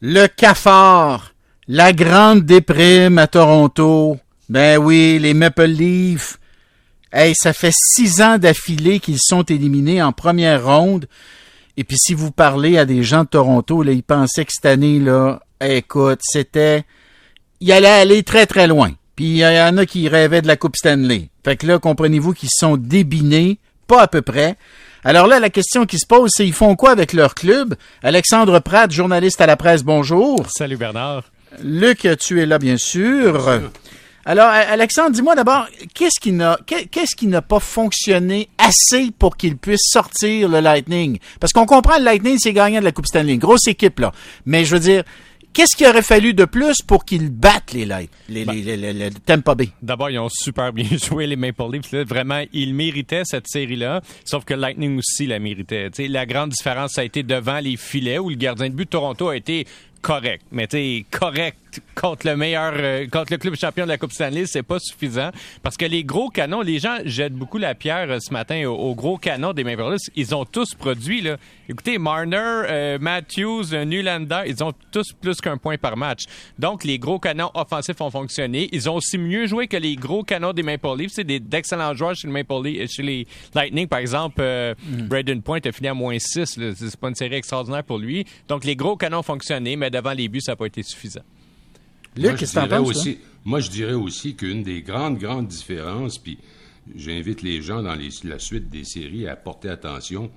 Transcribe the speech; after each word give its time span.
Le 0.00 0.28
cafard, 0.28 1.34
la 1.66 1.92
grande 1.92 2.42
déprime 2.42 3.18
à 3.18 3.26
Toronto. 3.26 4.16
Ben 4.48 4.78
oui, 4.78 5.18
les 5.18 5.34
Maple 5.34 5.64
Leafs. 5.64 6.38
Hey, 7.12 7.34
ça 7.34 7.52
fait 7.52 7.74
six 7.74 8.22
ans 8.22 8.38
d'affilée 8.38 9.00
qu'ils 9.00 9.18
sont 9.18 9.42
éliminés 9.42 10.00
en 10.00 10.12
première 10.12 10.64
ronde. 10.64 11.08
Et 11.76 11.82
puis 11.82 11.96
si 11.98 12.14
vous 12.14 12.30
parlez 12.30 12.78
à 12.78 12.84
des 12.84 13.02
gens 13.02 13.24
de 13.24 13.30
Toronto, 13.30 13.82
là, 13.82 13.90
ils 13.90 14.04
pensaient 14.04 14.44
que 14.44 14.52
cette 14.54 14.66
année, 14.66 15.00
là, 15.00 15.40
écoute, 15.60 16.20
c'était... 16.22 16.84
Il 17.60 17.72
allait 17.72 17.88
aller 17.88 18.22
très 18.22 18.46
très 18.46 18.68
loin. 18.68 18.92
Puis 19.16 19.24
il 19.24 19.36
y 19.38 19.44
en 19.44 19.76
a 19.78 19.84
qui 19.84 20.08
rêvaient 20.08 20.42
de 20.42 20.46
la 20.46 20.56
Coupe 20.56 20.76
Stanley. 20.76 21.28
Fait 21.44 21.56
que 21.56 21.66
là, 21.66 21.80
comprenez-vous 21.80 22.34
qu'ils 22.34 22.50
sont 22.52 22.76
débinés, 22.76 23.58
pas 23.88 24.02
à 24.02 24.06
peu 24.06 24.22
près. 24.22 24.56
Alors 25.04 25.28
là, 25.28 25.38
la 25.38 25.50
question 25.50 25.86
qui 25.86 25.98
se 25.98 26.06
pose, 26.06 26.30
c'est 26.34 26.46
ils 26.46 26.52
font 26.52 26.74
quoi 26.74 26.90
avec 26.90 27.12
leur 27.12 27.34
club? 27.34 27.74
Alexandre 28.02 28.58
Pratt, 28.58 28.90
journaliste 28.90 29.40
à 29.40 29.46
la 29.46 29.56
presse, 29.56 29.84
bonjour. 29.84 30.46
Salut 30.50 30.76
Bernard. 30.76 31.22
Luc, 31.62 32.08
tu 32.18 32.42
es 32.42 32.46
là, 32.46 32.58
bien 32.58 32.76
sûr. 32.76 33.60
Alors, 34.24 34.48
Alexandre, 34.48 35.12
dis-moi 35.12 35.36
d'abord, 35.36 35.66
qu'est-ce 35.94 36.20
qui 36.20 36.32
n'a 36.32 36.58
qu'est-ce 36.66 37.16
qui 37.16 37.28
n'a 37.28 37.40
pas 37.40 37.60
fonctionné 37.60 38.48
assez 38.58 39.10
pour 39.18 39.36
qu'il 39.36 39.56
puisse 39.56 39.80
sortir 39.84 40.48
le 40.48 40.60
Lightning? 40.60 41.18
Parce 41.40 41.52
qu'on 41.52 41.64
comprend 41.64 41.96
le 41.96 42.04
Lightning, 42.04 42.36
c'est 42.38 42.52
gagnant 42.52 42.80
de 42.80 42.84
la 42.84 42.92
Coupe 42.92 43.06
Stanley, 43.06 43.36
grosse 43.36 43.68
équipe 43.68 44.00
là. 44.00 44.12
Mais 44.44 44.64
je 44.64 44.74
veux 44.74 44.80
dire, 44.80 45.04
Qu'est-ce 45.58 45.76
qu'il 45.76 45.88
aurait 45.88 46.02
fallu 46.02 46.34
de 46.34 46.44
plus 46.44 46.82
pour 46.82 47.04
qu'ils 47.04 47.30
battent 47.30 47.72
les, 47.72 47.84
ben, 47.84 48.06
les, 48.28 48.44
les, 48.44 48.92
les, 48.92 49.10
Tampa 49.10 49.56
Bay? 49.56 49.70
D'abord, 49.82 50.08
ils 50.08 50.20
ont 50.20 50.28
super 50.30 50.72
bien 50.72 50.86
joué, 51.04 51.26
les 51.26 51.34
Maple 51.34 51.72
Leafs. 51.72 51.92
vraiment, 52.06 52.44
ils 52.52 52.72
méritaient 52.72 53.22
cette 53.24 53.48
série-là. 53.48 54.00
Sauf 54.24 54.44
que 54.44 54.54
Lightning 54.54 54.98
aussi 54.98 55.26
la 55.26 55.40
méritait. 55.40 55.90
la 55.98 56.26
grande 56.26 56.50
différence, 56.50 56.92
ça 56.92 57.00
a 57.00 57.04
été 57.04 57.24
devant 57.24 57.58
les 57.58 57.76
filets 57.76 58.20
où 58.20 58.30
le 58.30 58.36
gardien 58.36 58.68
de 58.68 58.74
but 58.74 58.84
de 58.84 58.90
Toronto 58.90 59.30
a 59.30 59.36
été 59.36 59.66
correct. 60.02 60.44
Mais 60.50 60.66
tu 60.66 61.04
correct 61.10 61.56
contre 61.94 62.26
le 62.26 62.36
meilleur, 62.36 62.72
euh, 62.76 63.06
contre 63.08 63.32
le 63.32 63.38
club 63.38 63.56
champion 63.56 63.84
de 63.84 63.88
la 63.88 63.98
Coupe 63.98 64.12
Stanley, 64.12 64.46
c'est 64.46 64.62
pas 64.62 64.78
suffisant. 64.78 65.30
Parce 65.62 65.76
que 65.76 65.84
les 65.84 66.04
gros 66.04 66.28
canons, 66.28 66.62
les 66.62 66.78
gens 66.78 66.98
jettent 67.04 67.34
beaucoup 67.34 67.58
la 67.58 67.74
pierre 67.74 68.10
euh, 68.10 68.18
ce 68.20 68.32
matin 68.32 68.64
aux, 68.66 68.94
gros 68.94 69.18
canons 69.18 69.52
des 69.52 69.64
Maple 69.64 69.90
Leafs. 69.90 70.10
Ils 70.14 70.34
ont 70.34 70.44
tous 70.44 70.74
produit, 70.74 71.20
là. 71.20 71.36
Écoutez, 71.68 71.98
Marner, 71.98 72.36
euh, 72.38 72.98
Matthews, 72.98 73.64
Newlander, 73.72 74.42
ils 74.46 74.62
ont 74.64 74.72
tous 74.90 75.12
plus 75.12 75.40
qu'un 75.40 75.58
point 75.58 75.76
par 75.76 75.96
match. 75.96 76.24
Donc, 76.58 76.84
les 76.84 76.98
gros 76.98 77.18
canons 77.18 77.50
offensifs 77.54 78.00
ont 78.00 78.10
fonctionné. 78.10 78.68
Ils 78.72 78.88
ont 78.88 78.94
aussi 78.94 79.18
mieux 79.18 79.46
joué 79.46 79.66
que 79.66 79.76
les 79.76 79.96
gros 79.96 80.22
canons 80.22 80.52
des 80.52 80.62
Maple 80.62 80.96
Leafs. 80.96 81.12
C'est 81.12 81.24
d'excellents 81.24 81.94
joueurs 81.94 82.14
chez, 82.14 82.28
Maple 82.28 82.62
Leafs, 82.64 82.90
chez 82.90 83.02
les 83.02 83.26
Lightning, 83.54 83.86
par 83.86 83.98
exemple. 83.98 84.40
Mm. 84.40 85.08
Braden 85.08 85.42
Point 85.42 85.60
a 85.64 85.72
fini 85.72 85.88
à 85.88 85.94
moins 85.94 86.18
6. 86.18 86.58
C'est 86.74 86.96
pas 86.96 87.08
une 87.08 87.14
série 87.14 87.34
extraordinaire 87.34 87.84
pour 87.84 87.98
lui. 87.98 88.24
Donc, 88.48 88.64
les 88.64 88.76
gros 88.76 88.96
canons 88.96 89.18
ont 89.18 89.22
fonctionné, 89.22 89.76
mais 89.76 89.87
devant 89.90 90.12
les 90.12 90.28
buts, 90.28 90.40
ça 90.40 90.52
n'a 90.52 90.56
pas 90.56 90.66
été 90.66 90.82
suffisant. 90.82 91.22
moi, 92.16 92.34
je 92.36 92.74
aussi, 92.76 93.18
moi, 93.44 93.60
je 93.60 93.70
dirais 93.70 93.94
aussi 93.94 94.34
qu'une 94.34 94.62
des 94.62 94.82
grandes, 94.82 95.18
grandes 95.18 95.48
différences, 95.48 96.18
puis 96.18 96.38
j'invite 96.94 97.42
les 97.42 97.62
gens 97.62 97.82
dans 97.82 97.96
la 98.24 98.38
suite 98.38 98.68
des 98.68 98.84
séries 98.84 99.28
à 99.28 99.36
porter 99.36 99.68
attention. 99.68 100.30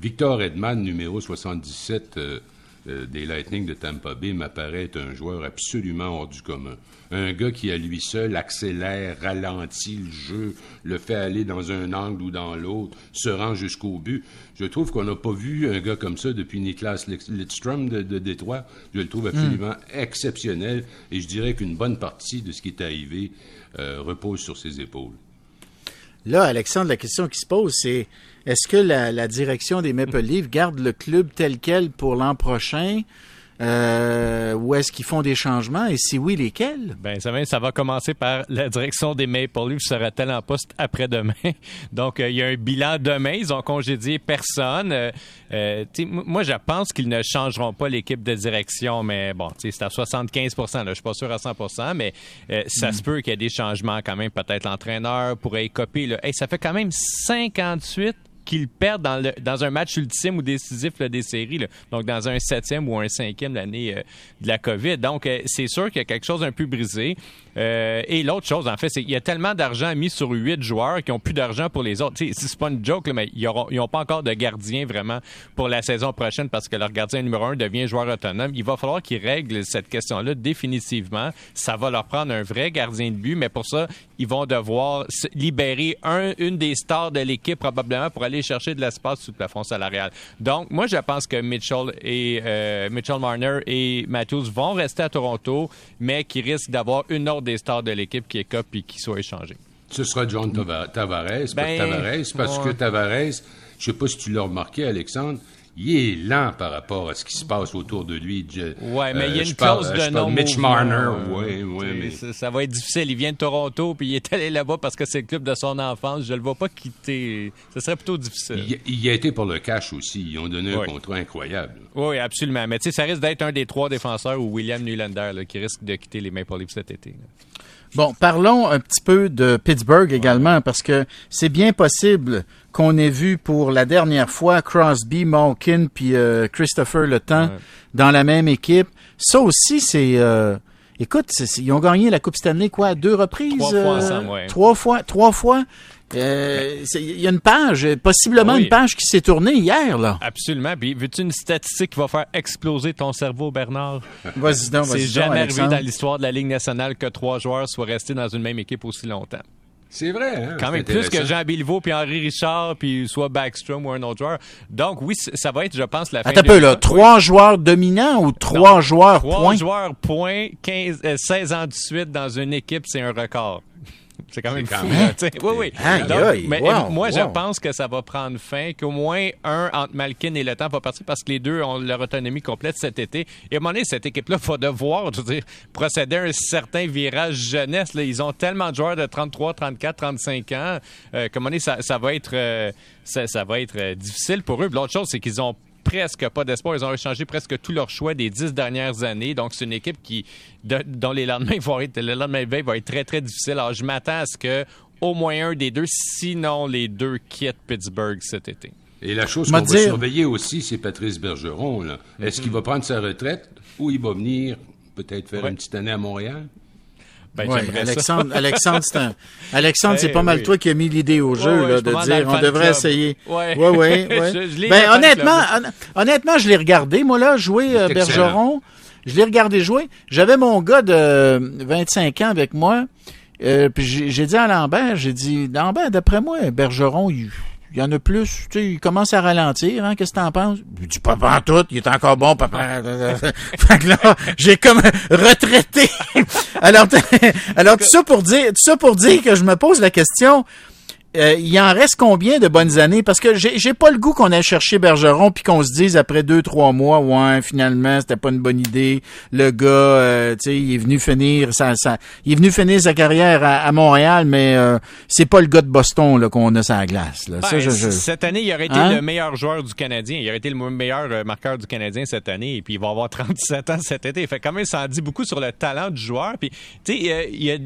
Victor 0.00 0.42
Edman, 0.42 0.82
numéro 0.82 1.20
77, 1.20 2.16
euh, 2.16 2.40
des 2.86 3.24
Lightning 3.24 3.66
de 3.66 3.74
Tampa 3.74 4.14
Bay 4.14 4.32
m'apparaît 4.32 4.84
être 4.84 4.98
un 4.98 5.14
joueur 5.14 5.44
absolument 5.44 6.20
hors 6.20 6.28
du 6.28 6.42
commun. 6.42 6.76
Un 7.10 7.32
gars 7.32 7.50
qui, 7.50 7.70
à 7.70 7.76
lui 7.76 8.00
seul, 8.00 8.36
accélère, 8.36 9.18
ralentit 9.20 9.96
le 9.96 10.10
jeu, 10.10 10.54
le 10.82 10.98
fait 10.98 11.14
aller 11.14 11.44
dans 11.44 11.70
un 11.70 11.92
angle 11.92 12.22
ou 12.22 12.30
dans 12.30 12.56
l'autre, 12.56 12.96
se 13.12 13.28
rend 13.28 13.54
jusqu'au 13.54 13.98
but. 13.98 14.24
Je 14.56 14.64
trouve 14.64 14.90
qu'on 14.90 15.04
n'a 15.04 15.16
pas 15.16 15.32
vu 15.32 15.68
un 15.68 15.80
gars 15.80 15.96
comme 15.96 16.16
ça 16.16 16.32
depuis 16.32 16.60
Niklas 16.60 17.06
Lidstrom 17.28 17.88
de, 17.88 18.18
Détroit. 18.18 18.66
Je 18.94 19.00
le 19.00 19.08
trouve 19.08 19.28
absolument 19.28 19.70
hmm. 19.70 19.98
exceptionnel 19.98 20.84
et 21.10 21.20
je 21.20 21.26
dirais 21.26 21.54
qu'une 21.54 21.76
bonne 21.76 21.98
partie 21.98 22.42
de 22.42 22.52
ce 22.52 22.62
qui 22.62 22.68
est 22.68 22.80
arrivé 22.80 23.32
euh, 23.78 24.00
repose 24.00 24.40
sur 24.40 24.56
ses 24.56 24.80
épaules. 24.80 25.14
Là, 26.26 26.44
Alexandre, 26.44 26.88
la 26.88 26.96
question 26.96 27.28
qui 27.28 27.38
se 27.38 27.46
pose, 27.46 27.74
c'est 27.76 28.06
est-ce 28.46 28.66
que 28.68 28.76
la, 28.76 29.28
direction 29.28 29.82
des 29.82 29.92
Maple 29.92 30.20
Leafs 30.20 30.48
garde 30.48 30.78
le 30.78 30.92
club 30.92 31.30
tel 31.34 31.58
quel 31.58 31.90
pour 31.90 32.16
l'an 32.16 32.34
prochain? 32.34 33.02
Euh, 33.60 34.54
ou 34.54 34.74
est-ce 34.74 34.90
qu'ils 34.90 35.04
font 35.04 35.22
des 35.22 35.34
changements? 35.34 35.86
Et 35.86 35.96
si 35.96 36.18
oui, 36.18 36.34
lesquels? 36.34 36.96
Ben, 36.98 37.20
ça 37.20 37.30
va, 37.30 37.44
ça 37.44 37.58
va 37.58 37.70
commencer 37.70 38.12
par 38.12 38.44
la 38.48 38.68
direction 38.68 39.14
des 39.14 39.26
Maple 39.26 39.68
Leafs 39.68 39.82
sera-t-elle 39.82 40.32
en 40.32 40.42
poste 40.42 40.74
après-demain? 40.76 41.32
Donc, 41.92 42.18
euh, 42.18 42.30
il 42.30 42.36
y 42.36 42.42
a 42.42 42.46
un 42.46 42.56
bilan 42.56 42.96
demain. 42.98 43.34
Ils 43.34 43.52
ont 43.52 43.62
congédié 43.62 44.18
personne. 44.18 44.92
Euh, 45.52 45.84
moi, 46.06 46.42
je 46.42 46.52
pense 46.66 46.92
qu'ils 46.92 47.08
ne 47.08 47.22
changeront 47.22 47.72
pas 47.72 47.88
l'équipe 47.88 48.22
de 48.22 48.34
direction, 48.34 49.02
mais 49.02 49.34
bon, 49.34 49.48
c'est 49.58 49.82
à 49.82 49.90
75 49.90 50.54
là, 50.74 50.84
Je 50.88 50.94
suis 50.94 51.02
pas 51.02 51.14
sûr 51.14 51.30
à 51.30 51.36
100% 51.36 51.94
mais 51.94 52.12
ça 52.66 52.92
se 52.92 53.00
mm. 53.00 53.02
peut 53.02 53.20
qu'il 53.20 53.30
y 53.30 53.34
ait 53.34 53.36
des 53.36 53.48
changements 53.48 54.00
quand 54.04 54.16
même. 54.16 54.30
Peut-être 54.30 54.64
l'entraîneur 54.64 55.36
pourrait 55.36 55.68
copier. 55.68 56.06
Là. 56.06 56.18
ça 56.32 56.46
fait 56.46 56.58
quand 56.58 56.72
même 56.72 56.90
58 56.90 58.16
qu'ils 58.44 58.68
perdent 58.68 59.02
dans, 59.42 59.64
un 59.64 59.70
match 59.70 59.96
ultime 59.96 60.38
ou 60.38 60.42
décisif 60.42 61.00
des 61.00 61.22
séries, 61.22 61.66
donc 61.90 62.04
dans 62.04 62.28
un 62.28 62.38
septième 62.38 62.88
ou 62.88 62.98
un 62.98 63.08
cinquième 63.08 63.54
l'année 63.54 63.96
euh, 63.96 64.02
de 64.40 64.48
la 64.48 64.58
COVID. 64.58 64.98
Donc, 64.98 65.26
euh, 65.26 65.40
c'est 65.46 65.68
sûr 65.68 65.86
qu'il 65.86 65.96
y 65.96 66.00
a 66.00 66.04
quelque 66.04 66.24
chose 66.24 66.42
un 66.42 66.52
peu 66.52 66.66
brisé. 66.66 67.16
Euh, 67.56 68.02
et 68.08 68.22
l'autre 68.22 68.46
chose, 68.46 68.66
en 68.66 68.76
fait, 68.76 68.88
c'est 68.88 69.02
qu'il 69.02 69.12
y 69.12 69.16
a 69.16 69.20
tellement 69.20 69.54
d'argent 69.54 69.94
mis 69.94 70.10
sur 70.10 70.30
huit 70.30 70.62
joueurs 70.62 71.02
qui 71.02 71.12
ont 71.12 71.20
plus 71.20 71.34
d'argent 71.34 71.70
pour 71.70 71.82
les 71.82 72.02
autres. 72.02 72.16
C'est 72.18 72.58
pas 72.58 72.68
une 72.68 72.84
joke, 72.84 73.08
mais 73.08 73.30
ils 73.34 73.44
n'ont 73.46 73.88
pas 73.88 74.00
encore 74.00 74.22
de 74.22 74.32
gardien 74.32 74.86
vraiment 74.86 75.20
pour 75.54 75.68
la 75.68 75.82
saison 75.82 76.12
prochaine 76.12 76.48
parce 76.48 76.68
que 76.68 76.76
leur 76.76 76.90
gardien 76.90 77.22
numéro 77.22 77.44
un 77.44 77.56
devient 77.56 77.86
joueur 77.86 78.08
autonome. 78.08 78.50
Il 78.54 78.64
va 78.64 78.76
falloir 78.76 79.02
qu'ils 79.02 79.24
règlent 79.24 79.64
cette 79.64 79.88
question-là 79.88 80.34
définitivement. 80.34 81.30
Ça 81.54 81.76
va 81.76 81.90
leur 81.90 82.04
prendre 82.04 82.32
un 82.32 82.42
vrai 82.42 82.70
gardien 82.70 83.10
de 83.10 83.16
but, 83.16 83.36
mais 83.36 83.48
pour 83.48 83.66
ça, 83.66 83.86
ils 84.18 84.26
vont 84.26 84.46
devoir 84.46 85.06
libérer 85.34 85.96
un, 86.02 86.32
une 86.38 86.56
des 86.56 86.74
stars 86.74 87.10
de 87.10 87.20
l'équipe 87.20 87.58
probablement 87.58 88.10
pour 88.10 88.24
aller 88.24 88.42
chercher 88.42 88.74
de 88.74 88.80
l'espace 88.80 89.20
sous 89.20 89.32
le 89.32 89.36
plafond 89.36 89.62
salarial. 89.64 90.10
Donc, 90.40 90.70
moi, 90.70 90.86
je 90.86 90.96
pense 90.96 91.26
que 91.26 91.40
Mitchell 91.40 91.92
et 92.02 92.40
euh, 92.44 92.90
Mitchell 92.90 93.18
Marner 93.18 93.60
et 93.66 94.04
Matthews 94.08 94.50
vont 94.52 94.72
rester 94.72 95.02
à 95.02 95.08
Toronto, 95.08 95.70
mais 96.00 96.24
qui 96.24 96.40
risquent 96.40 96.70
d'avoir 96.70 97.04
une 97.08 97.28
autre 97.28 97.42
des 97.42 97.58
stars 97.58 97.82
de 97.82 97.92
l'équipe 97.92 98.26
qui 98.28 98.38
est 98.38 98.44
cop 98.44 98.66
et 98.74 98.82
qui 98.82 98.98
soit 98.98 99.18
échangée. 99.18 99.56
Ce 99.90 100.04
sera 100.04 100.26
John 100.26 100.52
Tavares, 100.52 100.88
ben, 101.54 101.78
Tavares 101.78 102.24
parce 102.36 102.58
que 102.58 102.70
Tavares, 102.70 103.42
je 103.78 103.84
sais 103.84 103.92
pas 103.92 104.06
si 104.08 104.18
tu 104.18 104.30
l'as 104.30 104.42
remarqué, 104.42 104.84
Alexandre, 104.84 105.38
il 105.76 105.96
est 105.96 106.16
lent 106.28 106.52
par 106.56 106.70
rapport 106.70 107.10
à 107.10 107.14
ce 107.14 107.24
qui 107.24 107.36
se 107.36 107.44
passe 107.44 107.74
autour 107.74 108.04
de 108.04 108.14
lui. 108.14 108.46
Oui, 108.80 109.06
mais 109.14 109.28
il 109.28 109.36
y 109.36 109.38
a 109.38 109.42
euh, 109.42 109.46
une 109.46 109.54
clause 109.54 109.92
de 109.92 110.10
non 110.10 110.30
Mitch 110.30 110.56
Marner, 110.56 111.10
oui, 111.28 111.62
oui. 111.62 111.86
Mais... 112.00 112.32
Ça, 112.32 112.50
va 112.50 112.62
être 112.62 112.70
difficile. 112.70 113.10
Il 113.10 113.16
vient 113.16 113.32
de 113.32 113.36
Toronto, 113.36 113.94
puis 113.94 114.08
il 114.08 114.14
est 114.14 114.32
allé 114.32 114.50
là-bas 114.50 114.78
parce 114.78 114.94
que 114.94 115.04
c'est 115.04 115.22
le 115.22 115.26
club 115.26 115.42
de 115.42 115.54
son 115.54 115.78
enfance. 115.78 116.24
Je 116.26 116.34
le 116.34 116.40
vois 116.40 116.54
pas 116.54 116.68
quitter. 116.68 117.52
Ce 117.72 117.80
serait 117.80 117.96
plutôt 117.96 118.16
difficile. 118.16 118.78
Il, 118.86 119.00
y 119.00 119.08
a 119.08 119.12
été 119.12 119.32
pour 119.32 119.46
le 119.46 119.58
cash 119.58 119.92
aussi. 119.92 120.24
Ils 120.30 120.38
ont 120.38 120.48
donné 120.48 120.74
un 120.74 120.84
contrat 120.84 121.16
incroyable. 121.16 121.74
Oui, 121.94 122.18
absolument. 122.18 122.66
Mais 122.68 122.78
tu 122.78 122.90
sais, 122.90 122.92
ça 122.92 123.04
risque 123.04 123.20
d'être 123.20 123.42
un 123.42 123.52
des 123.52 123.66
trois 123.66 123.88
défenseurs 123.88 124.40
ou 124.40 124.52
William 124.52 124.82
Nylander 124.82 125.44
qui 125.48 125.58
risque 125.58 125.82
de 125.82 125.96
quitter 125.96 126.20
les 126.20 126.30
Maple 126.30 126.58
Leafs 126.58 126.70
cet 126.70 126.90
été. 126.90 127.14
Bon, 127.94 128.12
parlons 128.12 128.68
un 128.68 128.80
petit 128.80 129.00
peu 129.00 129.28
de 129.28 129.56
Pittsburgh 129.56 130.12
également, 130.12 130.60
parce 130.60 130.82
que 130.82 131.04
c'est 131.30 131.48
bien 131.48 131.72
possible 131.72 132.44
qu'on 132.72 132.98
ait 132.98 133.10
vu 133.10 133.38
pour 133.38 133.70
la 133.70 133.84
dernière 133.84 134.28
fois 134.28 134.62
Crosby, 134.62 135.24
Malkin 135.24 135.86
puis 135.92 136.16
euh, 136.16 136.48
Christopher 136.48 137.06
Le 137.06 137.20
Temps 137.20 137.50
dans 137.94 138.10
la 138.10 138.24
même 138.24 138.48
équipe. 138.48 138.88
Ça 139.16 139.40
aussi, 139.40 139.80
c'est... 139.80 140.14
Euh, 140.16 140.56
écoute, 140.98 141.30
ils 141.58 141.72
ont 141.72 141.78
gagné 141.78 142.10
la 142.10 142.18
Coupe 142.18 142.36
Stanley 142.36 142.68
quoi, 142.68 142.96
deux 142.96 143.14
reprises? 143.14 143.58
Trois 143.58 143.70
fois 143.70 143.96
ensemble, 143.96 144.28
ouais. 144.30 144.46
Trois 144.48 144.74
fois, 144.74 145.02
trois 145.04 145.30
fois. 145.30 145.64
Euh, 146.14 146.84
il 146.94 147.20
y 147.20 147.26
a 147.26 147.30
une 147.30 147.40
page, 147.40 147.86
possiblement 148.02 148.56
une 148.56 148.68
page 148.68 148.96
qui 148.96 149.04
s'est 149.06 149.20
tournée 149.20 149.54
hier, 149.54 149.98
là. 149.98 150.18
Absolument. 150.20 150.74
Puis, 150.78 150.94
veux-tu 150.94 151.22
une 151.22 151.32
statistique 151.32 151.90
qui 151.90 151.98
va 151.98 152.08
faire 152.08 152.26
exploser 152.32 152.92
ton 152.94 153.12
cerveau, 153.12 153.50
Bernard? 153.50 154.00
Vas-y 154.36 154.70
donc, 154.70 154.86
vas-y 154.86 155.00
C'est 155.00 155.06
jamais 155.08 155.40
arrivé 155.40 155.66
dans 155.68 155.82
l'histoire 155.82 156.18
de 156.18 156.22
la 156.22 156.32
Ligue 156.32 156.46
nationale 156.46 156.96
que 156.96 157.06
trois 157.06 157.38
joueurs 157.38 157.68
soient 157.68 157.86
restés 157.86 158.14
dans 158.14 158.28
une 158.28 158.42
même 158.42 158.58
équipe 158.58 158.84
aussi 158.84 159.06
longtemps. 159.06 159.42
C'est 159.94 160.10
vrai, 160.10 160.34
hein? 160.34 160.56
Quand 160.58 160.72
même 160.72 160.82
plus 160.82 161.08
que 161.08 161.24
Jean 161.24 161.44
Bilvaux 161.44 161.80
puis 161.80 161.92
Henri 161.92 162.18
Richard 162.18 162.74
puis 162.74 163.06
soit 163.06 163.28
Backstrom 163.28 163.86
ou 163.86 163.92
un 163.92 164.02
autre 164.02 164.18
joueur. 164.18 164.38
Donc 164.68 165.00
oui, 165.00 165.14
ça 165.14 165.52
va 165.52 165.66
être, 165.66 165.76
je 165.76 165.84
pense, 165.84 166.10
la 166.10 166.24
fin. 166.24 166.30
Attends 166.30 166.40
un 166.40 166.42
peu 166.42 166.58
là, 166.58 166.74
trois 166.74 167.20
joueurs 167.20 167.58
dominants 167.58 168.20
ou 168.20 168.32
trois 168.32 168.80
joueurs 168.80 169.20
trois 169.20 169.36
points? 169.36 169.54
Trois 169.54 169.54
joueurs 169.54 169.94
points, 169.94 170.48
15, 170.62 171.00
16 171.16 171.52
euh, 171.52 171.56
ans 171.56 171.66
de 171.68 171.72
suite 171.72 172.10
dans 172.10 172.28
une 172.28 172.52
équipe, 172.52 172.86
c'est 172.88 173.02
un 173.02 173.12
record. 173.12 173.62
C'est 174.34 174.42
quand 174.42 174.52
même 174.52 174.66
fou. 174.66 174.86
oui, 175.42 175.70
oui. 175.72 176.46
mais 176.48 176.60
moi, 176.90 177.10
je 177.10 177.32
pense 177.32 177.60
que 177.60 177.70
ça 177.70 177.86
va 177.86 178.02
prendre 178.02 178.38
fin, 178.38 178.72
qu'au 178.72 178.90
moins 178.90 179.28
un 179.44 179.70
entre 179.72 179.94
Malkin 179.94 180.34
et 180.34 180.42
Le 180.42 180.56
Temps 180.56 180.66
va 180.66 180.80
partir 180.80 181.06
parce 181.06 181.22
que 181.22 181.30
les 181.30 181.38
deux 181.38 181.62
ont 181.62 181.78
leur 181.78 182.00
autonomie 182.00 182.42
complète 182.42 182.74
cet 182.76 182.98
été. 182.98 183.26
Et 183.50 183.54
à 183.54 183.58
un 183.58 183.60
moment 183.60 183.70
donné, 183.70 183.84
cette 183.84 184.06
équipe-là 184.06 184.36
va 184.42 184.56
devoir, 184.56 185.12
je 185.12 185.20
veux 185.20 185.34
dire, 185.34 185.44
procéder 185.72 186.16
à 186.16 186.22
un 186.24 186.32
certain 186.32 186.88
virage 186.88 187.36
jeunesse. 187.36 187.94
Là. 187.94 188.02
Ils 188.02 188.20
ont 188.22 188.32
tellement 188.32 188.70
de 188.70 188.74
joueurs 188.74 188.96
de 188.96 189.06
33, 189.06 189.54
34, 189.54 189.96
35 189.96 190.52
ans 190.52 190.78
euh, 191.14 191.28
un 191.32 191.40
moment 191.40 191.50
donné, 191.50 191.60
ça, 191.60 191.98
va 191.98 192.14
être, 192.14 192.34
euh, 192.34 192.72
ça, 193.04 193.44
va 193.44 193.60
être 193.60 193.76
euh, 193.76 193.94
difficile 193.94 194.42
pour 194.42 194.62
eux. 194.62 194.68
L'autre 194.72 194.92
chose, 194.92 195.06
c'est 195.10 195.20
qu'ils 195.20 195.40
ont 195.40 195.54
presque 195.84 196.28
pas 196.30 196.44
d'espoir. 196.44 196.74
Ils 196.76 196.84
ont 196.84 196.92
échangé 196.92 197.24
presque 197.24 197.60
tous 197.60 197.72
leurs 197.72 197.90
choix 197.90 198.14
des 198.14 198.30
dix 198.30 198.52
dernières 198.52 199.04
années. 199.04 199.34
Donc, 199.34 199.54
c'est 199.54 199.64
une 199.64 199.72
équipe 199.72 199.98
qui, 200.02 200.24
dont 200.64 201.12
les 201.12 201.26
lendemains 201.26 201.58
vont 201.60 201.80
être, 201.80 202.00
le 202.00 202.14
lendemain 202.14 202.44
veille 202.44 202.62
va 202.62 202.76
être 202.76 202.84
très, 202.84 203.04
très 203.04 203.20
difficile. 203.20 203.52
Alors, 203.52 203.72
je 203.74 203.84
m'attends 203.84 204.20
à 204.20 204.26
ce 204.26 204.36
que 204.36 204.64
au 205.00 205.14
moins 205.14 205.50
un 205.50 205.54
des 205.54 205.70
deux, 205.70 205.84
sinon 205.86 206.66
les 206.66 206.88
deux 206.88 207.18
quittent 207.28 207.56
Pittsburgh 207.66 208.18
cet 208.20 208.48
été. 208.48 208.72
Et 209.02 209.14
la 209.14 209.26
chose 209.26 209.50
qu'on 209.50 209.60
va 209.60 209.66
surveiller 209.66 210.24
aussi, 210.24 210.62
c'est 210.62 210.78
Patrice 210.78 211.20
Bergeron. 211.20 211.84
Est-ce 212.20 212.40
qu'il 212.40 212.50
va 212.50 212.62
prendre 212.62 212.84
sa 212.84 213.00
retraite 213.00 213.50
ou 213.78 213.90
il 213.90 214.00
va 214.00 214.14
venir 214.14 214.56
peut-être 214.94 215.28
faire 215.28 215.46
une 215.46 215.56
petite 215.56 215.74
année 215.74 215.90
à 215.90 215.98
Montréal? 215.98 216.46
Ben, 217.34 217.50
Alexandre, 217.50 218.34
Alexandre, 218.34 218.80
c'est 218.82 218.98
Alexandre, 219.52 219.98
c'est 219.98 220.10
pas 220.10 220.22
mal 220.22 220.42
toi 220.42 220.56
qui 220.56 220.70
as 220.70 220.74
mis 220.74 220.88
l'idée 220.88 221.20
au 221.20 221.34
jeu, 221.34 221.66
là, 221.66 221.80
de 221.80 222.04
dire, 222.04 222.28
on 222.28 222.40
devrait 222.40 222.70
essayer. 222.70 223.16
Ouais, 223.26 223.56
ouais, 223.56 223.68
ouais. 223.68 224.08
ben, 224.70 224.90
honnêtement, 224.90 225.40
honnêtement, 225.96 226.38
je 226.38 226.48
l'ai 226.48 226.56
regardé, 226.56 227.02
moi, 227.02 227.18
là, 227.18 227.36
jouer 227.36 227.76
euh, 227.76 227.88
Bergeron. 227.88 228.62
Je 229.06 229.16
l'ai 229.16 229.24
regardé 229.24 229.60
jouer. 229.60 229.88
J'avais 230.10 230.36
mon 230.36 230.62
gars 230.62 230.80
de 230.80 231.38
25 231.64 232.20
ans 232.22 232.28
avec 232.28 232.54
moi. 232.54 232.86
Euh, 233.42 233.68
puis 233.68 233.84
j'ai 233.84 234.26
dit 234.26 234.36
à 234.36 234.46
Lambert, 234.46 234.96
j'ai 234.96 235.12
dit, 235.12 235.50
Lambert, 235.52 235.90
d'après 235.90 236.20
moi, 236.20 236.50
Bergeron, 236.50 237.10
il, 237.10 237.30
il 237.74 237.80
y 237.80 237.82
en 237.82 237.90
a 237.90 237.98
plus, 237.98 238.46
tu 238.50 238.60
sais, 238.60 238.70
il 238.70 238.78
commence 238.78 239.12
à 239.14 239.20
ralentir, 239.20 239.84
hein, 239.84 239.96
qu'est-ce 239.96 240.12
que 240.12 240.20
t'en 240.20 240.30
penses? 240.30 240.58
Je 240.80 240.86
dis, 240.86 241.00
pas 241.00 241.16
en 241.20 241.40
tout, 241.40 241.64
il 241.70 241.78
est 241.78 241.88
encore 241.88 242.16
bon, 242.16 242.36
papa. 242.36 242.80
fait 243.58 243.78
que 243.80 243.88
là, 243.88 243.98
j'ai 244.36 244.56
comme 244.56 244.80
retraité. 245.10 245.90
alors, 246.62 246.86
alors, 247.56 247.76
tout 247.76 247.84
ça 247.84 248.04
pour 248.04 248.22
dire, 248.22 248.46
tout 248.50 248.62
ça 248.62 248.76
pour 248.76 248.94
dire 248.94 249.20
que 249.22 249.34
je 249.34 249.42
me 249.42 249.56
pose 249.56 249.80
la 249.80 249.90
question, 249.90 250.44
euh, 251.16 251.34
il 251.38 251.58
en 251.60 251.72
reste 251.72 251.94
combien 251.96 252.40
de 252.40 252.48
bonnes 252.48 252.78
années? 252.78 253.04
Parce 253.04 253.20
que 253.20 253.34
j'ai, 253.34 253.74
pas 253.74 253.90
le 253.90 253.98
goût 253.98 254.12
qu'on 254.12 254.32
ait 254.32 254.42
cherché 254.42 254.78
Bergeron 254.78 255.30
puis 255.30 255.44
qu'on 255.44 255.62
se 255.62 255.72
dise 255.72 255.96
après 255.96 256.24
deux, 256.24 256.42
trois 256.42 256.72
mois, 256.72 256.98
ouais, 256.98 257.40
finalement, 257.40 258.00
c'était 258.00 258.16
pas 258.16 258.30
une 258.30 258.40
bonne 258.40 258.58
idée. 258.58 259.00
Le 259.30 259.50
gars, 259.52 259.66
euh, 259.68 260.32
tu 260.32 260.50
sais, 260.50 260.58
il 260.58 260.74
est 260.74 260.78
venu 260.78 260.98
finir 260.98 261.54
sa, 261.54 261.74
sa, 261.76 261.98
il 262.24 262.32
est 262.32 262.36
venu 262.36 262.50
finir 262.50 262.80
sa 262.80 262.94
carrière 262.94 263.44
à, 263.44 263.70
Montréal, 263.70 264.24
mais 264.26 264.56
euh, 264.56 264.78
c'est 265.06 265.26
pas 265.26 265.40
le 265.40 265.46
gars 265.46 265.62
de 265.62 265.68
Boston 265.68 266.20
là, 266.20 266.28
qu'on 266.28 266.52
a 266.56 266.62
sur 266.62 266.74
la 266.74 266.86
glace. 266.86 267.28
Là. 267.28 267.38
Ben, 267.40 267.60
cette 267.70 268.24
année, 268.24 268.42
il 268.42 268.52
aurait 268.52 268.66
été 268.66 268.74
hein? 268.74 268.94
le 268.94 269.02
meilleur 269.02 269.36
joueur 269.36 269.62
du 269.62 269.74
Canadien. 269.74 270.18
Il 270.20 270.28
aurait 270.28 270.38
été 270.38 270.50
le 270.50 270.56
meilleur 270.56 271.24
marqueur 271.24 271.58
du 271.58 271.66
Canadien 271.66 272.04
cette 272.06 272.28
année, 272.28 272.56
et 272.56 272.62
puis 272.62 272.74
il 272.74 272.80
va 272.80 272.90
avoir 272.90 273.08
37 273.10 273.70
ans 273.70 273.78
cet 273.80 274.04
été. 274.04 274.26
Fait 274.26 274.40
quand 274.40 274.52
même, 274.52 274.64
ça 274.64 274.82
en 274.82 274.88
dit 274.88 275.00
beaucoup 275.00 275.24
sur 275.24 275.38
le 275.38 275.52
talent 275.52 275.90
du 275.90 276.02
joueur. 276.02 276.34
Puis, 276.40 276.50
tu 276.84 277.06
sais, 277.06 277.60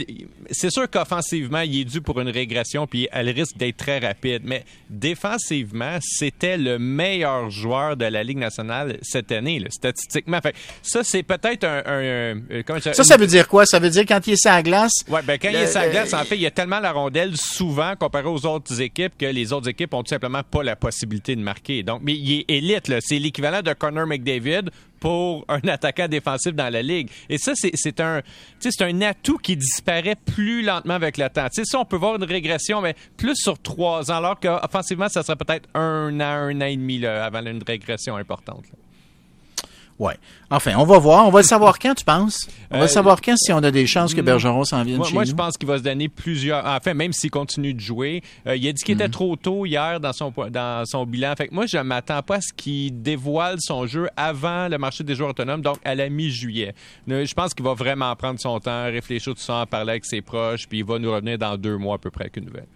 c'est 0.51 0.71
sûr 0.71 0.89
qu'offensivement, 0.91 1.61
il 1.61 1.81
est 1.81 1.85
dû 1.85 2.03
pour 2.03 2.21
une 2.21 2.29
régression, 2.29 2.87
puis 2.87 3.09
elle 3.11 3.38
risque 3.41 3.57
d'être 3.57 3.77
très 3.77 3.99
rapide. 3.99 4.43
Mais 4.45 4.65
défensivement, 4.91 5.99
c'était 6.01 6.57
le 6.57 6.79
meilleur 6.79 7.51
joueur 7.51 7.97
de 7.97 8.05
la 8.05 8.23
Ligue 8.23 8.39
nationale 8.39 8.99
cette 9.03 9.33
année, 9.33 9.63
statistiquement. 9.71 10.41
Fait, 10.41 10.55
ça, 10.83 11.03
c'est 11.05 11.23
peut-être 11.23 11.65
un, 11.65 11.83
un, 11.87 12.81
ça, 12.81 12.93
ça, 12.93 13.05
ça 13.05 13.17
veut 13.17 13.27
dire 13.27 13.49
quoi? 13.49 13.67
Ça 13.67 13.79
veut 13.79 13.91
dire 13.91 14.05
quand 14.07 14.27
il 14.27 14.35
est 14.35 14.37
sur 14.37 14.51
la 14.51 14.63
glace? 14.63 14.93
Oui, 15.09 15.21
ben, 15.25 15.39
quand 15.41 15.51
il 15.51 15.57
est 15.57 15.67
sur 15.67 15.81
la 15.81 15.89
glace, 15.89 16.15
en 16.15 16.25
fait, 16.25 16.37
il 16.37 16.43
y 16.43 16.47
a 16.47 16.51
tellement 16.51 16.81
la 16.81 16.93
rondelle 16.93 17.37
souvent 17.37 17.95
comparé 17.97 18.27
aux 18.27 18.45
autres 18.47 18.81
équipes 18.81 19.13
que 19.19 19.27
les 19.27 19.53
autres 19.53 19.69
équipes 19.69 19.95
ont 19.95 20.03
tout 20.03 20.11
simplement 20.11 20.43
pas 20.43 20.63
la 20.63 20.77
possibilité 20.77 21.37
de 21.37 21.41
marquer. 21.41 21.83
Donc, 21.83 22.01
mais 22.03 22.15
il 22.15 22.41
est 22.41 22.45
élite, 22.49 22.89
là. 22.89 22.99
C'est 23.01 23.19
l'équivalent 23.19 23.63
de 23.63 23.73
Connor 23.73 24.07
McDavid 24.07 24.71
pour 25.01 25.45
un 25.49 25.61
attaquant 25.69 26.09
défensif 26.09 26.55
dans 26.55 26.73
la 26.73 26.83
ligue. 26.83 27.11
Et 27.29 27.39
ça, 27.39 27.53
c'est 27.55 28.01
un, 28.01 28.23
c'est 28.59 28.83
un 28.83 29.01
atout 29.03 29.39
qui 29.39 29.57
disparaît 29.57 30.17
plus 30.17 30.63
lentement 30.63 30.95
avec 30.95 31.19
le 31.19 31.29
temps. 31.29 31.47
sais, 31.51 31.65
ça, 31.65 31.79
on 31.79 31.85
peut 31.85 31.97
voir 31.97 32.17
une 32.17 32.25
régression, 32.25 32.81
mais 32.81 32.95
plus 33.17 33.37
sur 33.37 33.59
trois 33.59 34.11
ans, 34.11 34.17
alors 34.17 34.41
qu'offensivement, 34.41 35.09
ça 35.09 35.23
serait 35.23 35.37
peut-être 35.37 35.69
un 35.75 36.21
an, 36.21 36.49
un 36.49 36.61
an 36.61 36.67
et 36.67 36.77
demi 36.77 36.99
là, 36.99 37.25
avant 37.25 37.45
une 37.45 37.63
régression 37.63 38.17
importante. 38.17 38.65
Ouais. 39.99 40.17
Enfin, 40.51 40.75
on 40.77 40.85
va 40.85 40.99
voir. 40.99 41.27
On 41.27 41.31
va 41.31 41.41
le 41.41 41.47
savoir 41.47 41.79
quand, 41.79 41.95
tu 41.95 42.05
penses? 42.05 42.49
On 42.71 42.79
va 42.79 42.85
euh, 42.85 42.89
savoir 42.89 43.21
quand 43.21 43.37
si 43.37 43.53
on 43.53 43.59
a 43.59 43.71
des 43.71 43.87
chances 43.87 44.15
que 44.15 44.21
Bergeron 44.21 44.65
s'en 44.65 44.85
vienne 44.85 44.99
moi, 44.99 45.07
chez 45.07 45.15
moi, 45.15 45.25
je 45.25 45.33
pense 45.33 45.57
qu'il 45.57 45.69
va 45.69 45.79
se 45.79 45.83
donner 45.83 46.09
plusieurs... 46.09 46.65
Enfin, 46.65 46.95
même 46.95 47.13
s'il 47.13 47.31
continue 47.31 47.75
de 47.75 47.81
jouer. 47.81 48.23
Euh, 48.47 48.57
il 48.57 48.67
a 48.69 48.73
dit 48.73 48.83
qu'il 48.83 48.95
était 48.95 49.07
mhm. 49.07 49.13
trop 49.13 49.37
tôt 49.37 49.67
hier 49.67 50.01
dans 50.01 50.13
son, 50.13 50.33
dans 50.51 50.85
son 50.87 51.05
bilan. 51.05 51.35
Fait 51.37 51.49
que 51.49 51.55
moi, 51.55 51.67
je 51.67 51.79
m'attends 51.79 52.23
pas 52.23 52.37
à 52.37 52.41
ce 52.41 52.53
qu'il 52.53 53.03
dévoile 53.03 53.57
son 53.61 53.87
jeu 53.87 54.09
avant 54.17 54.69
le 54.69 54.79
marché 54.79 55.03
des 55.03 55.15
joueurs 55.15 55.31
autonomes, 55.31 55.63
donc 55.63 55.79
à 55.85 55.95
la 55.95 56.09
mi-juillet. 56.09 56.75
Je 57.07 57.35
pense 57.35 57.55
qu'il 57.55 57.65
va 57.65 57.75
vraiment 57.75 58.15
prendre 58.17 58.39
son 58.39 58.61
temps, 58.61 58.85
réfléchir 58.85 59.35
tout 59.35 59.41
ça, 59.41 59.57
en 59.57 59.67
parler 59.67 59.91
avec 59.91 60.05
ses 60.05 60.23
proches, 60.23 60.69
puis 60.69 60.79
il 60.79 60.85
va 60.85 60.99
nous 60.99 61.13
revenir 61.13 61.39
dans 61.39 61.57
deux 61.57 61.77
mois 61.77 61.97
à 61.97 61.99
peu 61.99 62.11
près 62.11 62.25
avec 62.25 62.37
une 62.37 62.47
nouvelle. 62.47 62.67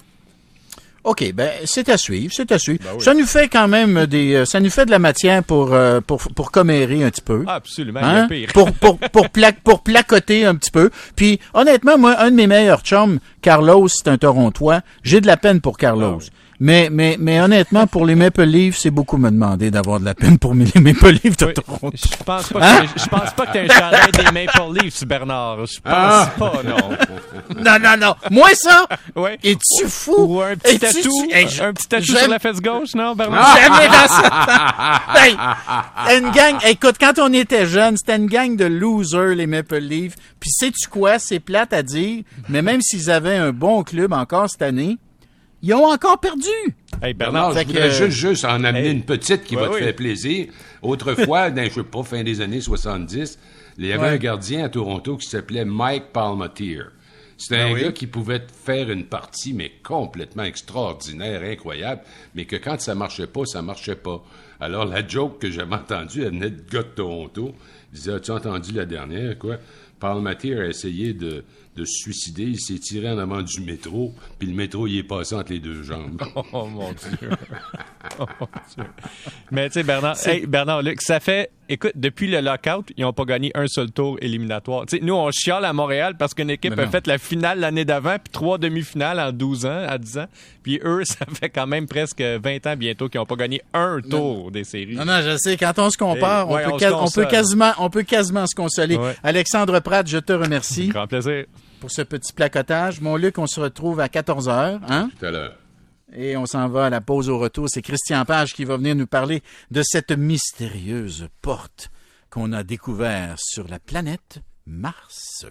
OK, 1.04 1.32
ben 1.34 1.50
c'est 1.64 1.88
à 1.88 1.96
suivre, 1.96 2.32
c'est 2.34 2.52
à 2.52 2.58
suivre. 2.58 2.80
Ben 2.84 3.00
ça 3.00 3.12
nous 3.12 3.26
fait 3.26 3.48
quand 3.48 3.66
même 3.66 4.06
des 4.06 4.34
euh, 4.34 4.44
ça 4.44 4.60
nous 4.60 4.70
fait 4.70 4.86
de 4.86 4.92
la 4.92 5.00
matière 5.00 5.42
pour 5.42 5.72
euh, 5.72 6.00
pour 6.00 6.20
pour 6.20 6.52
commérer 6.52 7.02
un 7.02 7.10
petit 7.10 7.20
peu. 7.20 7.44
Absolument, 7.48 8.00
hein? 8.02 8.28
pire. 8.28 8.48
pour 8.52 8.72
pour 8.72 8.98
pour, 8.98 9.28
pour 9.64 9.82
placoter 9.82 10.46
un 10.46 10.54
petit 10.54 10.70
peu. 10.70 10.90
Puis 11.16 11.40
honnêtement, 11.54 11.98
moi 11.98 12.14
un 12.20 12.30
de 12.30 12.36
mes 12.36 12.46
meilleurs 12.46 12.82
chums, 12.82 13.18
Carlos, 13.40 13.88
c'est 13.88 14.06
un 14.06 14.16
Torontois, 14.16 14.82
j'ai 15.02 15.20
de 15.20 15.26
la 15.26 15.36
peine 15.36 15.60
pour 15.60 15.76
Carlos. 15.76 16.18
Ah 16.20 16.36
mais, 16.64 16.90
mais, 16.92 17.16
mais 17.18 17.40
honnêtement, 17.40 17.88
pour 17.88 18.06
les 18.06 18.14
Maple 18.14 18.44
Leafs, 18.44 18.76
c'est 18.76 18.92
beaucoup 18.92 19.16
me 19.16 19.32
demander 19.32 19.72
d'avoir 19.72 19.98
de 19.98 20.04
la 20.04 20.14
peine 20.14 20.38
pour 20.38 20.54
les 20.54 20.80
Maple 20.80 21.10
Leafs 21.10 21.36
de 21.36 21.46
Toronto. 21.46 21.90
Je 21.92 22.24
pense 22.24 22.52
pas 22.52 22.60
hein? 22.62 22.86
que, 22.86 23.00
je 23.00 23.06
pense 23.08 23.32
pas 23.32 23.46
que 23.46 23.52
t'es 23.52 23.60
un 23.60 23.66
chalet 23.66 24.14
des 24.14 24.22
Maple 24.30 24.78
Leafs, 24.80 25.04
Bernard. 25.04 25.66
Je 25.66 25.80
pense 25.80 25.82
ah! 25.86 26.32
pas, 26.38 26.60
non. 26.64 26.76
non, 27.58 27.78
non, 27.80 27.96
non. 27.98 28.14
Moi, 28.30 28.50
ça? 28.54 28.86
Ouais. 29.14 29.38
Es-tu 29.42 29.88
fou? 29.88 30.14
Ou 30.18 30.40
un 30.40 30.56
petit 30.56 30.78
tatou? 30.78 31.10
un 31.32 31.72
petit 31.72 31.88
tatou 31.88 32.16
sur 32.16 32.28
la 32.28 32.38
fesse 32.38 32.60
gauche, 32.60 32.94
non, 32.94 33.14
Bernard? 33.14 33.56
Jamais 33.56 33.88
dans 33.88 34.08
ce 34.08 35.18
hey, 35.26 36.18
une 36.18 36.30
gang, 36.30 36.56
écoute, 36.66 36.96
quand 36.98 37.18
on 37.18 37.32
était 37.32 37.66
jeunes, 37.66 37.96
c'était 37.96 38.16
une 38.16 38.26
gang 38.26 38.56
de 38.56 38.64
losers, 38.64 39.34
les 39.34 39.46
Maple 39.46 39.78
Leafs. 39.78 40.14
Puis 40.40 40.50
sais-tu 40.50 40.88
quoi? 40.88 41.18
C'est 41.18 41.40
plate 41.40 41.72
à 41.72 41.82
dire, 41.82 42.24
mais 42.48 42.62
même 42.62 42.80
s'ils 42.80 43.10
avaient 43.10 43.36
un 43.36 43.52
bon 43.52 43.82
club 43.82 44.12
encore 44.12 44.48
cette 44.50 44.62
année, 44.62 44.98
ils 45.62 45.72
ont 45.74 45.86
encore 45.86 46.18
perdu. 46.18 46.48
Hey 47.00 47.14
Bernard, 47.14 47.56
je 47.56 47.64
voudrais 47.64 47.90
juste, 47.90 48.18
juste, 48.18 48.44
en 48.44 48.64
amener 48.64 48.90
une 48.90 49.04
petite 49.04 49.44
qui 49.44 49.54
va 49.54 49.68
te 49.68 49.76
faire 49.76 49.94
plaisir. 49.94 50.46
Autrefois, 50.82 51.50
dans, 51.52 51.64
je 51.64 51.70
sais 51.70 51.82
pas, 51.84 52.02
fin 52.02 52.22
des 52.24 52.40
années 52.40 52.60
70, 52.60 53.38
il 53.78 53.86
y 53.86 53.92
avait 53.92 54.08
un 54.08 54.16
gardien 54.16 54.64
à 54.64 54.68
Toronto 54.68 55.16
qui 55.16 55.28
s'appelait 55.28 55.64
Mike 55.64 56.12
Palmatier. 56.12 56.80
C'était 57.42 57.60
un 57.60 57.74
ah 57.74 57.80
gars 57.80 57.92
qui 57.92 58.06
pouvait 58.06 58.46
faire 58.64 58.88
une 58.88 59.04
partie, 59.04 59.52
mais 59.52 59.72
complètement 59.82 60.44
extraordinaire, 60.44 61.42
incroyable, 61.42 62.02
mais 62.36 62.44
que 62.44 62.54
quand 62.54 62.80
ça 62.80 62.94
marchait 62.94 63.26
pas, 63.26 63.44
ça 63.46 63.62
marchait 63.62 63.96
pas. 63.96 64.22
Alors, 64.60 64.84
la 64.84 65.04
joke 65.04 65.40
que 65.40 65.50
j'avais 65.50 65.74
entendue, 65.74 66.22
elle 66.22 66.30
venait 66.30 66.50
de 66.50 66.62
gars 66.70 66.84
de 66.84 66.88
Toronto. 66.94 67.52
Il 67.92 67.96
disait, 67.96 68.12
as-tu 68.12 68.30
entendu 68.30 68.70
la 68.70 68.84
dernière, 68.84 69.36
quoi? 69.40 69.56
Palmatier 69.98 70.56
a 70.56 70.66
essayé 70.68 71.14
de, 71.14 71.44
de 71.74 71.84
se 71.84 72.02
suicider. 72.02 72.44
Il 72.44 72.60
s'est 72.60 72.78
tiré 72.78 73.10
en 73.10 73.18
avant 73.18 73.42
du 73.42 73.60
métro, 73.60 74.14
puis 74.38 74.46
le 74.46 74.54
métro, 74.54 74.86
il 74.86 74.98
est 74.98 75.02
passé 75.02 75.34
entre 75.34 75.50
les 75.50 75.58
deux 75.58 75.82
jambes. 75.82 76.22
oh 76.52 76.66
mon 76.66 76.92
Dieu! 76.92 77.28
oh 78.18 78.26
mon 78.40 78.48
Dieu! 78.74 78.84
Mais 79.50 79.68
tu 79.68 79.74
sais, 79.74 79.82
Bernard, 79.82 80.16
Bernard 80.48 80.82
Luc, 80.82 81.00
ça 81.02 81.20
fait, 81.20 81.50
écoute, 81.68 81.92
depuis 81.94 82.28
le 82.28 82.40
lockout, 82.40 82.90
ils 82.96 83.02
n'ont 83.02 83.12
pas 83.12 83.24
gagné 83.24 83.50
un 83.54 83.66
seul 83.66 83.90
tour 83.90 84.16
éliminatoire. 84.20 84.86
Tu 84.86 84.98
sais, 84.98 85.04
nous, 85.04 85.14
on 85.14 85.30
chiale 85.30 85.64
à 85.64 85.72
Montréal 85.72 86.16
parce 86.18 86.34
qu'une 86.34 86.50
équipe 86.50 86.78
a 86.78 86.86
fait 86.86 87.06
la 87.06 87.18
finale 87.18 87.60
l'année 87.60 87.84
d'avant, 87.84 88.16
puis 88.22 88.32
trois 88.32 88.58
demi-finales 88.58 89.20
en 89.20 89.32
12 89.32 89.66
ans, 89.66 89.84
à 89.88 89.98
10 89.98 90.18
ans. 90.18 90.26
Puis 90.62 90.80
eux, 90.84 91.02
ça 91.04 91.26
fait 91.32 91.50
quand 91.50 91.66
même 91.66 91.86
presque 91.86 92.22
20 92.22 92.66
ans 92.66 92.76
bientôt 92.76 93.08
qu'ils 93.08 93.20
n'ont 93.20 93.26
pas 93.26 93.36
gagné 93.36 93.62
un 93.74 94.00
tour 94.00 94.50
des 94.50 94.64
séries. 94.64 94.96
Non, 94.96 95.04
non, 95.04 95.20
je 95.22 95.36
sais. 95.38 95.56
Quand 95.56 95.78
on 95.78 95.90
se 95.90 95.98
compare, 95.98 96.48
on, 96.48 97.08
peut, 97.10 97.26
quasiment, 97.26 97.72
on 97.78 97.90
peut 97.90 98.02
quasiment 98.02 98.46
se 98.46 98.54
consoler. 98.54 98.98
Alexandre 99.22 99.80
Pratt, 99.80 100.06
je 100.06 100.18
te 100.18 100.32
remercie. 100.32 100.88
Grand 100.88 101.06
plaisir 101.06 101.44
pour 101.82 101.90
ce 101.90 102.02
petit 102.02 102.32
placotage. 102.32 103.00
Mon 103.00 103.16
Luc, 103.16 103.38
on 103.38 103.48
se 103.48 103.58
retrouve 103.58 103.98
à 103.98 104.08
14 104.08 104.48
h 104.48 104.78
hein? 104.88 105.10
Tout 105.18 105.26
à 105.26 105.30
l'heure. 105.32 105.54
Et 106.14 106.36
on 106.36 106.46
s'en 106.46 106.68
va 106.68 106.86
à 106.86 106.90
la 106.90 107.00
pause 107.00 107.28
au 107.28 107.38
retour. 107.38 107.68
C'est 107.68 107.82
Christian 107.82 108.24
Page 108.24 108.54
qui 108.54 108.64
va 108.64 108.76
venir 108.76 108.94
nous 108.94 109.06
parler 109.06 109.42
de 109.70 109.82
cette 109.82 110.12
mystérieuse 110.12 111.28
porte 111.40 111.90
qu'on 112.30 112.52
a 112.52 112.62
découverte 112.62 113.40
sur 113.42 113.68
la 113.68 113.78
planète 113.78 114.40
Mars. 114.66 115.46